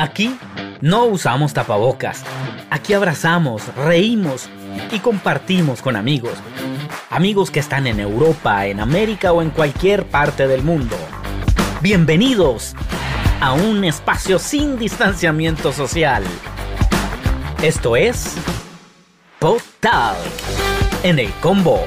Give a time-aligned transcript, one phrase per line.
[0.00, 0.38] Aquí
[0.80, 2.22] no usamos tapabocas.
[2.70, 4.48] Aquí abrazamos, reímos
[4.92, 6.34] y compartimos con amigos.
[7.10, 10.96] Amigos que están en Europa, en América o en cualquier parte del mundo.
[11.82, 12.76] Bienvenidos
[13.40, 16.22] a un espacio sin distanciamiento social.
[17.60, 18.36] Esto es
[19.40, 19.60] Pop
[21.02, 21.84] en el combo.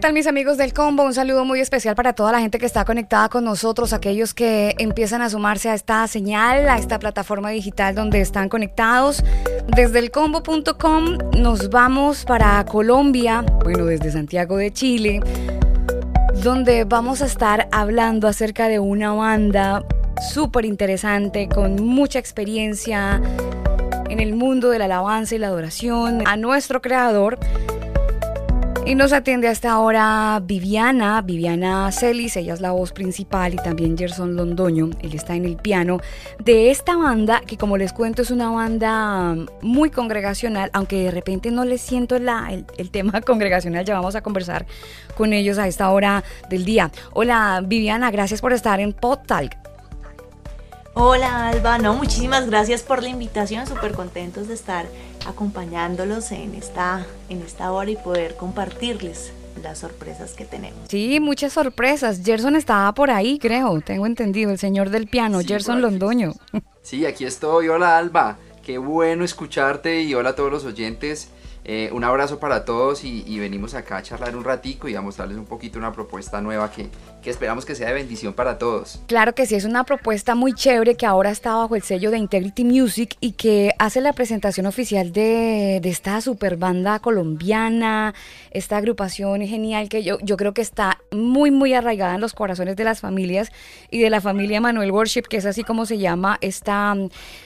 [0.00, 1.02] Tal mis amigos del combo?
[1.02, 4.74] Un saludo muy especial para toda la gente que está conectada con nosotros, aquellos que
[4.78, 9.22] empiezan a sumarse a esta señal, a esta plataforma digital donde están conectados.
[9.76, 15.20] Desde el combo.com nos vamos para Colombia, bueno, desde Santiago de Chile,
[16.42, 19.84] donde vamos a estar hablando acerca de una banda
[20.32, 23.20] súper interesante, con mucha experiencia
[24.08, 27.38] en el mundo de la alabanza y la adoración, a nuestro creador.
[28.86, 33.96] Y nos atiende hasta ahora Viviana, Viviana Celis, ella es la voz principal y también
[33.96, 36.00] Gerson Londoño, él está en el piano
[36.42, 41.50] de esta banda que como les cuento es una banda muy congregacional, aunque de repente
[41.50, 44.66] no les siento la, el, tema congregacional, ya vamos a conversar
[45.16, 46.90] con ellos a esta hora del día.
[47.12, 49.69] Hola Viviana, gracias por estar en PodTalk.
[51.02, 54.84] Hola Alba, no, muchísimas gracias por la invitación, súper contentos de estar
[55.26, 60.78] acompañándolos en esta, en esta hora y poder compartirles las sorpresas que tenemos.
[60.90, 62.20] Sí, muchas sorpresas.
[62.22, 66.34] Gerson estaba por ahí, creo, tengo entendido, el señor del piano, Gerson Londoño.
[66.82, 67.68] Sí, aquí estoy.
[67.68, 71.30] Hola Alba, qué bueno escucharte y hola a todos los oyentes.
[71.64, 75.36] Eh, un abrazo para todos y, venimos acá a charlar un ratico y a mostrarles
[75.36, 76.90] un poquito una propuesta nueva que,
[77.22, 79.00] que, esperamos que sea de bendición para todos.
[79.06, 82.18] Claro que sí, es una propuesta muy chévere que ahora está bajo el sello de
[82.18, 88.14] Integrity Music y que hace la presentación oficial de, esta super banda colombiana,
[88.52, 92.76] esta agrupación genial que yo, yo creo que está muy, muy arraigada en los corazones
[92.76, 93.50] de las familias
[93.90, 96.94] y de la familia Manuel Worship, que es así como se llama esta,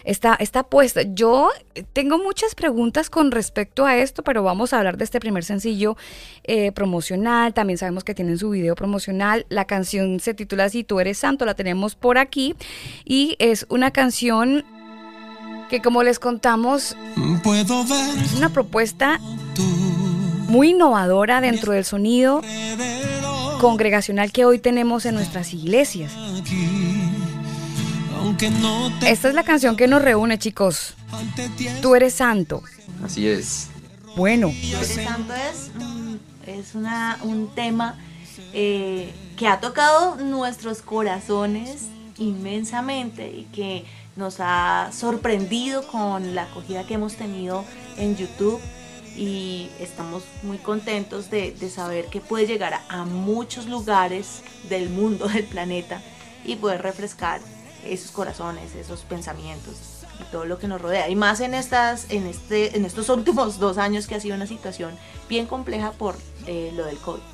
[0.05, 1.03] esta, esta puesta.
[1.03, 1.51] Yo
[1.93, 5.97] tengo muchas preguntas con respecto a esto, pero vamos a hablar de este primer sencillo
[6.45, 7.55] eh, promocional.
[7.55, 9.47] También sabemos que tienen su video promocional.
[9.65, 12.55] Canción se titula Si tú eres santo, la tenemos por aquí.
[13.05, 14.65] Y es una canción
[15.69, 19.21] que como les contamos, es una propuesta
[20.49, 22.43] muy innovadora dentro del sonido
[23.61, 26.13] congregacional que hoy tenemos en nuestras iglesias.
[29.07, 30.95] Esta es la canción que nos reúne, chicos.
[31.81, 32.63] Tú eres santo.
[33.03, 33.69] Así es.
[34.17, 34.53] Bueno.
[34.83, 35.71] Santo es,
[36.47, 37.97] es una, un tema
[38.53, 43.85] eh, que ha tocado nuestros corazones inmensamente y que
[44.17, 47.65] nos ha sorprendido con la acogida que hemos tenido
[47.97, 48.61] en YouTube
[49.17, 55.29] y estamos muy contentos de, saber que puede llegar a, a, muchos lugares del mundo,
[55.35, 56.01] del planeta
[56.45, 57.41] y poder refrescar
[57.85, 61.09] esos corazones, esos pensamientos y todo lo que nos rodea.
[61.09, 64.47] Y más en, estas, en, este, en estos últimos dos años que ha sido una
[64.47, 64.97] situación
[65.29, 66.17] bien compleja por
[66.47, 67.34] eh, lo del COVID.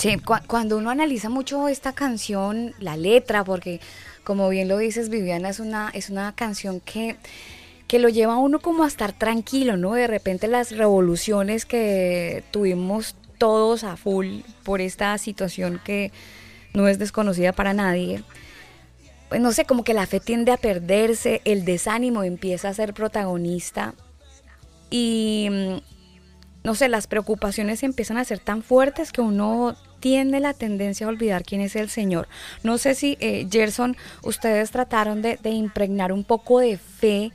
[0.00, 0.16] Sí,
[0.46, 3.82] cuando uno analiza mucho esta canción, la letra, porque
[4.24, 7.16] como bien lo dices, Viviana, es una, es una canción que,
[7.86, 9.92] que lo lleva a uno como a estar tranquilo, ¿no?
[9.92, 16.12] De repente las revoluciones que tuvimos todos a full por esta situación que
[16.72, 18.22] no es desconocida para nadie,
[19.28, 22.94] pues no sé, como que la fe tiende a perderse, el desánimo empieza a ser
[22.94, 23.92] protagonista
[24.88, 25.76] y mm,
[26.64, 31.10] no sé, las preocupaciones empiezan a ser tan fuertes que uno tiene la tendencia a
[31.10, 32.28] olvidar quién es el Señor.
[32.62, 37.32] No sé si, eh, Gerson, ustedes trataron de, impregnar un poco de fe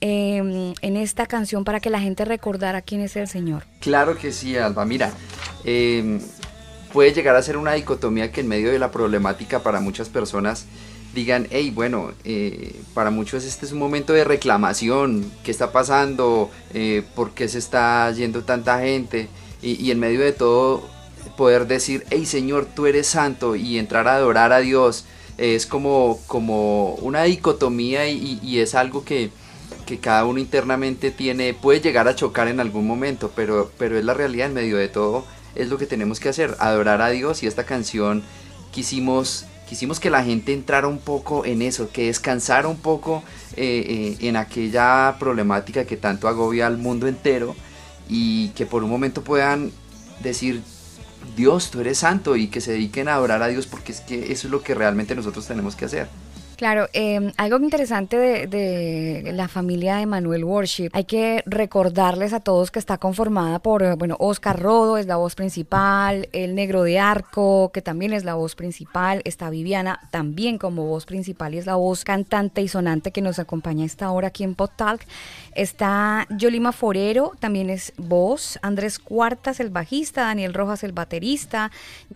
[0.00, 3.64] em, en esta canción para que la gente recordara quién es el Señor.
[3.80, 4.84] Claro que sí, Alba.
[4.84, 5.12] Mira,
[5.64, 6.20] em,
[6.92, 10.66] puede llegar a ser una dicotomía que en medio de la problemática para muchas personas
[11.16, 16.50] digan, hey, bueno, eh, para muchos este es un momento de reclamación, ¿qué está pasando?
[16.74, 19.28] Eh, ¿Por qué se está yendo tanta gente?
[19.62, 20.88] Y, en medio de todo
[21.36, 25.04] poder decir, hey Señor, tú eres santo y entrar a adorar a Dios
[25.38, 29.30] es como, como una dicotomía y, es algo que,
[29.84, 34.04] que, cada uno internamente tiene, puede llegar a chocar en algún momento, pero, pero es
[34.04, 37.42] la realidad en medio de todo, es lo que tenemos que hacer, adorar a Dios.
[37.42, 38.22] Y esta canción
[38.72, 43.24] quisimos quisimos que la gente entrara un poco en eso, que descansara un poco
[43.56, 47.56] eh, eh, en aquella problemática que tanto agobia al mundo entero
[48.08, 49.72] y que por un momento puedan
[50.22, 50.62] decir,
[51.34, 54.32] Dios, tú eres santo y que se dediquen a adorar a Dios porque es que
[54.32, 56.08] eso es lo que realmente nosotros tenemos que hacer.
[56.56, 62.70] Claro, eh, algo interesante de, la familia de Manuel Worship, hay que recordarles a todos
[62.70, 66.98] que está conformada por, eh, bueno, Oscar Rodo es la voz principal, el Negro de
[66.98, 71.66] Arco, que también es la voz principal, está Viviana también como voz principal y es
[71.66, 75.02] la voz cantante y sonante que nos acompaña esta hora aquí en Pod Talk.
[75.54, 81.70] Está Yolima Forero, también es voz, Andrés Cuartas el bajista, Daniel Rojas el baterista,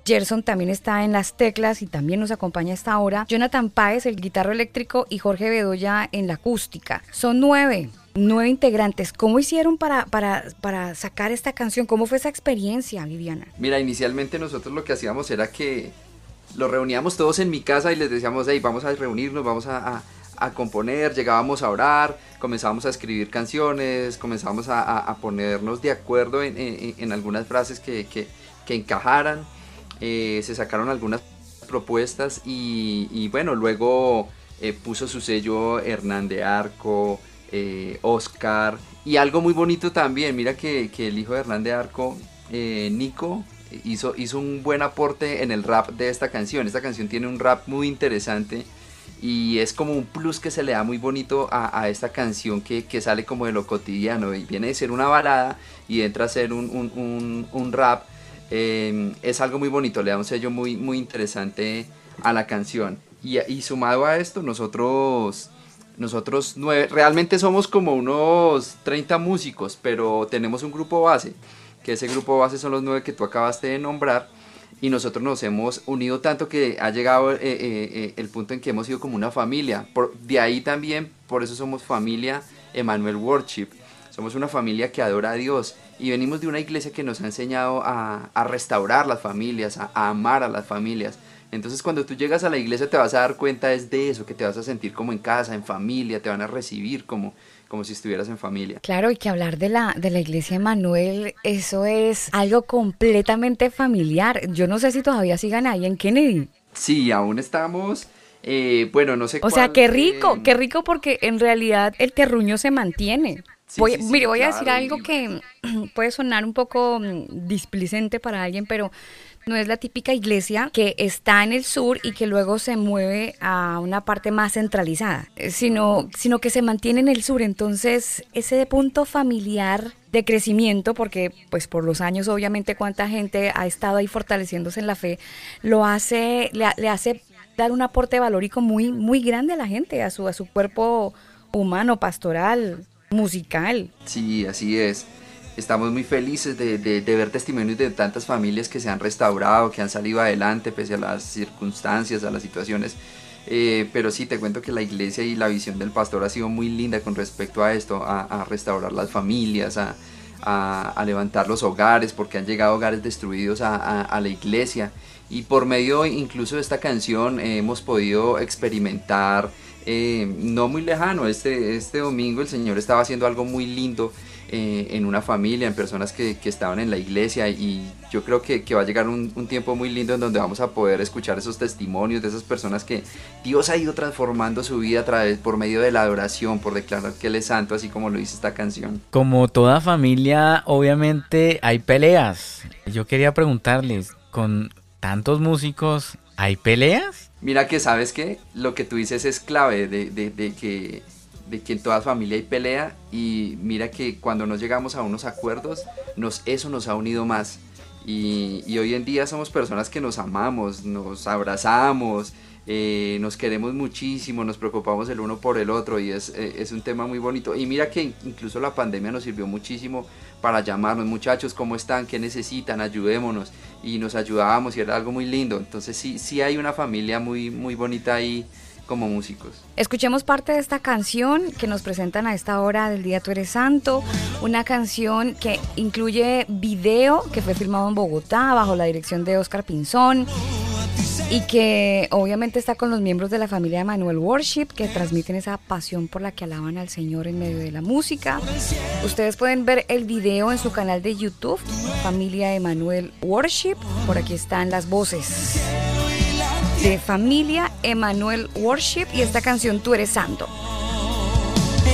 [0.04, 4.29] Gerson también está en las teclas y también nos acompaña esta hora, Jonathan Páez el
[4.30, 7.02] guitarro eléctrico y Jorge Bedoya en la acústica.
[7.10, 9.12] Son nueve, nueve integrantes.
[9.12, 11.84] ¿Cómo hicieron para, para, para sacar esta canción?
[11.84, 13.48] ¿Cómo fue esa experiencia, Viviana?
[13.58, 15.90] Mira, inicialmente nosotros lo que hacíamos era que
[16.54, 20.00] los reuníamos todos en mi casa y les decíamos, hey, vamos a reunirnos, vamos a,
[20.36, 26.44] a, componer, llegábamos a orar, comenzábamos a escribir canciones, comenzábamos a, a ponernos de acuerdo
[26.44, 28.28] en, en, algunas frases que, que,
[28.64, 29.44] que encajaran,
[30.00, 31.20] eh, se sacaron algunas
[31.70, 34.28] propuestas y, bueno, luego
[34.60, 37.20] eh, puso su sello Hernán de Arco,
[37.52, 41.72] eh, Oscar y algo muy bonito también, mira que, que el hijo de Hernán de
[41.72, 42.18] Arco,
[42.50, 43.44] Nico,
[43.84, 46.66] hizo, hizo un buen aporte en el rap de esta canción.
[46.66, 48.64] Esta canción tiene un rap muy interesante
[49.22, 52.60] y es como un plus que se le da muy bonito a, a esta canción
[52.60, 55.58] que, que, sale como de lo cotidiano y viene de ser una balada
[55.88, 58.04] y entra a ser un, un, un rap.
[58.50, 61.86] Eh, es algo muy bonito, le da un sello muy, muy interesante
[62.22, 62.98] a la canción.
[63.22, 65.50] Y, y sumado a esto, nosotros
[65.96, 71.34] nosotros nueve, realmente somos como unos 30 músicos, pero tenemos un grupo base
[71.82, 74.28] que ese grupo base son los nueve que tú acabaste de nombrar,
[74.80, 78.60] y nosotros nos hemos unido tanto que ha llegado eh, eh, eh, el punto en
[78.60, 79.86] que hemos sido como una familia.
[79.92, 82.42] Por, de ahí también, por eso somos familia
[82.72, 83.68] Emmanuel Worship.
[84.10, 87.26] Somos una familia que adora a Dios y venimos de una iglesia que nos ha
[87.26, 91.18] enseñado a, a restaurar las familias, a, a, amar a las familias.
[91.52, 94.24] Entonces cuando tú llegas a la iglesia te vas a dar cuenta es de eso,
[94.24, 97.34] que te vas a sentir como en casa, en familia, te van a recibir como
[97.70, 98.80] como si estuvieras en familia.
[98.80, 103.70] Claro, y que hablar de la, de la iglesia de Manuel, eso es algo completamente
[103.70, 104.40] familiar.
[104.50, 106.48] Yo no sé si todavía sigan ahí en Kennedy.
[106.72, 108.08] Sí, aún estamos.
[108.42, 109.36] Eh, bueno, no sé.
[109.36, 113.44] O cuál, sea, qué rico, eh, qué rico porque en realidad el terruño se mantiene.
[113.70, 115.40] Sí, voy, sí, mire, voy claro, a decir algo que
[115.94, 118.90] puede sonar un poco mm, displicente para alguien, pero
[119.46, 123.36] no es la típica iglesia que está en el sur y que luego se mueve
[123.40, 127.42] a una parte más centralizada, eh, sino, sino que se mantiene en el sur.
[127.42, 133.66] Entonces, ese punto familiar de crecimiento, porque pues por los años obviamente cuánta gente ha
[133.66, 135.20] estado ahí fortaleciéndose en la fe,
[135.62, 137.22] lo hace, le, le hace
[137.56, 141.14] dar un aporte valórico muy, muy grande a la gente, a su, a su cuerpo
[141.52, 142.84] humano, pastoral,
[143.14, 143.90] musical.
[144.04, 145.04] Sí, así es.
[145.56, 149.72] Estamos muy felices de, de- de ver testimonios de tantas familias que se han restaurado,
[149.72, 152.94] que han salido adelante pese a las circunstancias, a las situaciones.
[153.48, 156.48] Eh, pero sí, te cuento que la iglesia y la visión del pastor ha sido
[156.48, 159.96] muy linda con respecto a esto, a, a restaurar las familias, a,
[160.42, 164.92] a- a levantar los hogares, porque han llegado hogares destruidos a, a- a la iglesia.
[165.28, 169.50] Y por medio incluso de esta canción eh, hemos podido experimentar,
[169.92, 174.12] eh, no muy lejano, este, este domingo el Señor estaba haciendo algo muy lindo
[174.48, 178.62] eh, en una familia, en personas que, estaban en la iglesia y yo creo que,
[178.72, 181.58] va a llegar un, un tiempo muy lindo en donde vamos a poder escuchar esos
[181.58, 183.02] testimonios de esas personas que
[183.42, 187.12] Dios ha ido transformando su vida a través, por medio de la adoración, por declarar
[187.14, 189.02] que Él es santo, así como lo dice esta canción.
[189.10, 192.62] Como toda familia, obviamente hay peleas.
[192.86, 194.70] Yo quería preguntarles, con
[195.00, 197.30] tantos músicos, ¿hay peleas?
[197.40, 201.02] Mira que sabes que lo que tú dices es clave de, de- de que,
[201.48, 205.24] de que en toda familia hay pelea y mira que cuando nos llegamos a unos
[205.24, 205.82] acuerdos,
[206.16, 207.58] nos, eso nos ha unido más.
[208.06, 212.32] Y, y hoy en día somos personas que nos amamos, nos abrazamos,
[212.66, 216.72] eh, nos queremos muchísimo, nos preocupamos el uno por el otro y es, eh, es
[216.72, 217.54] un tema muy bonito.
[217.56, 220.06] Y mira que incluso la pandemia nos sirvió muchísimo
[220.40, 222.06] para llamarnos, muchachos, ¿cómo están?
[222.06, 222.80] ¿Qué necesitan?
[222.80, 223.52] Ayudémonos.
[223.82, 225.56] Y nos ayudábamos y era algo muy lindo.
[225.56, 228.46] Entonces sí, sí hay una familia muy, muy bonita ahí
[228.90, 229.52] como músicos.
[229.76, 233.50] Escuchemos parte de esta canción que nos presentan a esta hora del día Tú eres
[233.50, 234.02] santo,
[234.42, 239.62] una canción que incluye video que fue filmado en Bogotá bajo la dirección de Oscar
[239.62, 240.26] Pinzón
[241.30, 245.36] y que obviamente está con los miembros de la familia de Manuel Worship que transmiten
[245.36, 248.40] esa pasión por la que alaban al Señor en medio de la música.
[249.04, 251.60] Ustedes pueden ver el video en su canal de YouTube,
[252.02, 253.76] Familia Emanuel Worship.
[254.06, 255.60] Por aquí están las voces
[256.82, 260.48] de Familia Emanuel Worship y esta canción Tú eres santo.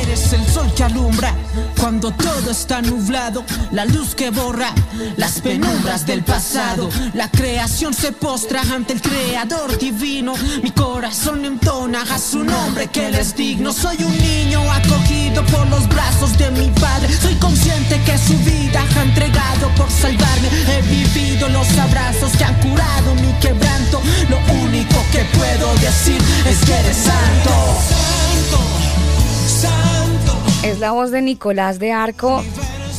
[0.03, 1.35] Eres el sol que alumbra
[1.79, 4.73] cuando todo está nublado, la luz que borra
[5.17, 6.89] las penumbras del pasado.
[7.15, 10.35] La creación se postra ante el creador divino.
[10.63, 13.73] Mi corazón entona a su nombre que les digno.
[13.73, 17.15] Soy un niño acogido por los brazos de mi padre.
[17.17, 20.49] Soy consciente que su vida ha entregado por salvarme.
[20.69, 23.56] He vivido los abrazos que han curado mi quebranto.
[30.87, 32.45] La voz de Nicolás de Arco.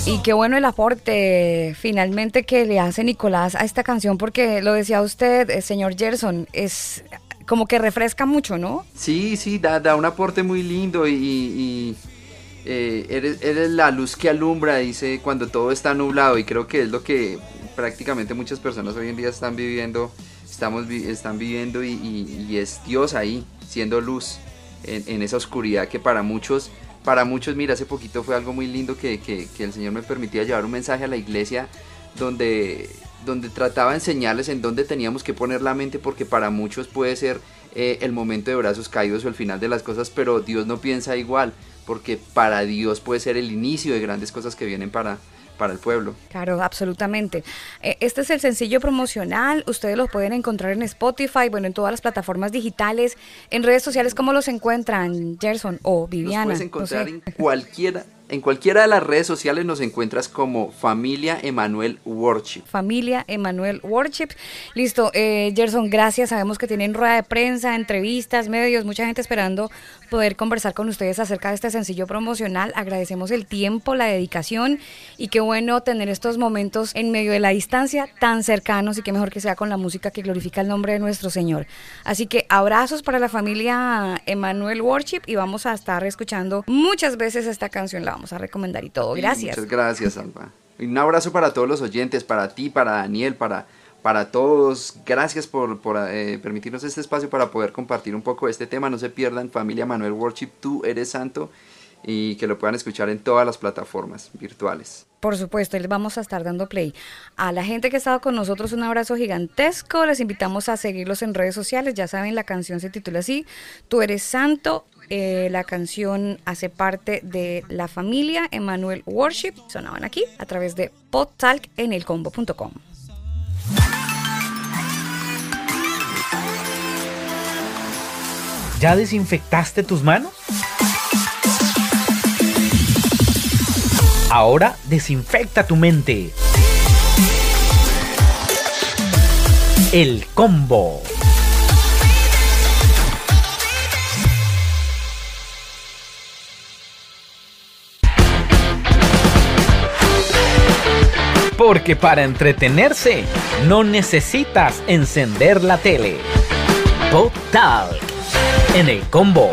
[0.06, 4.74] Y qué bueno el aporte finalmente que le hace Nicolás a esta canción, porque lo
[4.74, 7.06] decía usted, eh, señor Gerson, es
[7.46, 8.84] como que refresca mucho, ¿no?
[8.94, 11.96] Sí, sí, da, un aporte muy lindo y,
[12.66, 16.90] eh, eres, la luz que alumbra, dice, cuando todo está nublado y creo que es
[16.90, 17.40] lo que
[17.78, 20.12] prácticamente muchas personas hoy en día están viviendo,
[20.44, 24.40] estamos, están viviendo y, es Dios ahí, siendo luz
[24.84, 26.70] en esa oscuridad que para muchos
[27.08, 30.66] para muchos, mira, hace poquito fue algo muy lindo que, el Señor me permitía llevar
[30.66, 31.70] un mensaje a la iglesia
[32.20, 32.90] donde,
[33.26, 37.16] donde trataba de enseñarles en dónde teníamos que poner la mente porque para muchos puede
[37.16, 37.40] ser
[37.76, 40.82] eh, el momento de brazos caídos o el final de las cosas, pero Dios no
[40.82, 41.54] piensa igual
[41.86, 45.18] porque para Dios puede ser el inicio de grandes cosas que vienen para,
[45.58, 46.16] para el pueblo.
[46.30, 47.44] Claro, absolutamente.
[47.82, 51.92] Eh, este es el sencillo promocional, ustedes lo pueden encontrar en Spotify, bueno, en todas
[51.92, 53.18] las plataformas digitales,
[53.50, 56.46] en redes sociales, ¿cómo los encuentran, Gerson o Viviana?
[56.46, 61.38] Los puedes encontrar en cualquiera en cualquiera de las redes sociales nos encuentras como Familia
[61.42, 62.64] Emanuel Worship.
[62.66, 64.30] Familia Emanuel Worship.
[64.74, 66.30] Listo, eh, Gerson, gracias.
[66.30, 69.72] Sabemos que tienen rueda de prensa, entrevistas, medios, mucha gente esperando
[70.10, 72.74] poder conversar con ustedes acerca de este sencillo promocional.
[72.76, 74.80] Agradecemos el tiempo, la dedicación
[75.18, 79.12] y qué bueno tener estos momentos en medio de la distancia tan cercanos y qué
[79.12, 81.68] mejor que sea con la música que glorifica el nombre de nuestro Señor.
[82.04, 87.46] Así que abrazos para la familia Emanuel Worship y vamos a estar escuchando muchas veces
[87.46, 88.06] esta canción.
[88.06, 89.14] La vamos a recomendar y todo.
[89.14, 89.58] Gracias.
[89.58, 90.50] muchas gracias, Alba.
[90.80, 93.68] Y un abrazo para todos los oyentes, para ti, para Daniel, para,
[94.02, 94.98] para todos.
[95.06, 98.90] Gracias por, eh, permitirnos este espacio para poder compartir un poco este tema.
[98.90, 101.50] No se pierdan, familia Manuel Worship, tú eres santo
[102.04, 105.06] y que lo puedan escuchar en todas las plataformas virtuales.
[105.20, 106.94] Por supuesto, les vamos a estar dando play.
[107.36, 110.06] A la gente que ha estado con nosotros, un abrazo gigantesco.
[110.06, 111.96] Les invitamos a seguirlos en redes sociales.
[111.96, 113.46] Ya saben, la canción se titula así,
[113.88, 114.86] Tú eres santo.
[115.10, 119.54] Eh, la canción hace parte de la familia Emmanuel Worship.
[119.70, 122.72] Sonaban aquí a través de podtalk en elcombo.com.
[128.80, 130.34] ¿Ya desinfectaste tus manos?
[134.30, 136.34] Ahora desinfecta tu mente.
[139.94, 141.02] El combo.
[151.58, 153.24] Porque para entretenerse
[153.66, 156.18] no necesitas encender la tele.
[157.52, 157.96] Talk
[158.76, 159.50] en el combo.